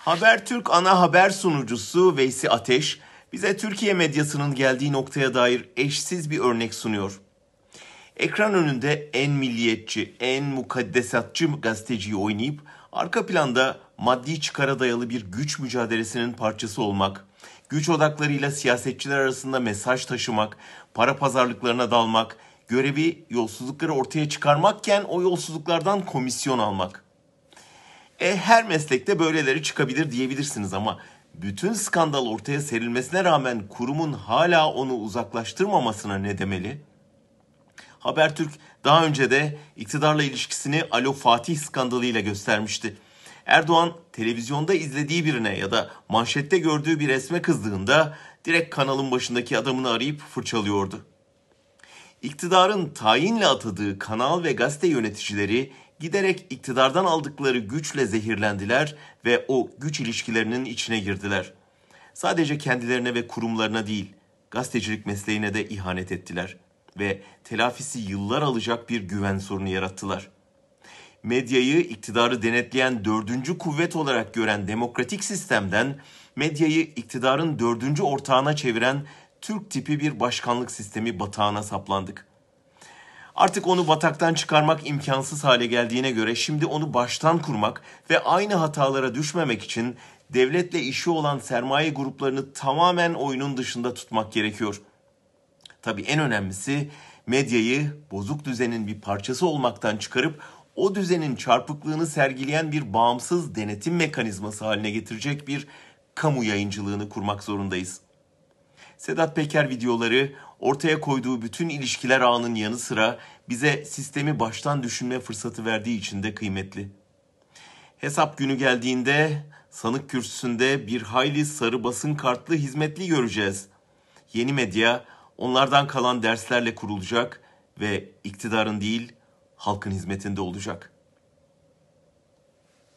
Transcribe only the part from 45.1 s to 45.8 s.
birine ya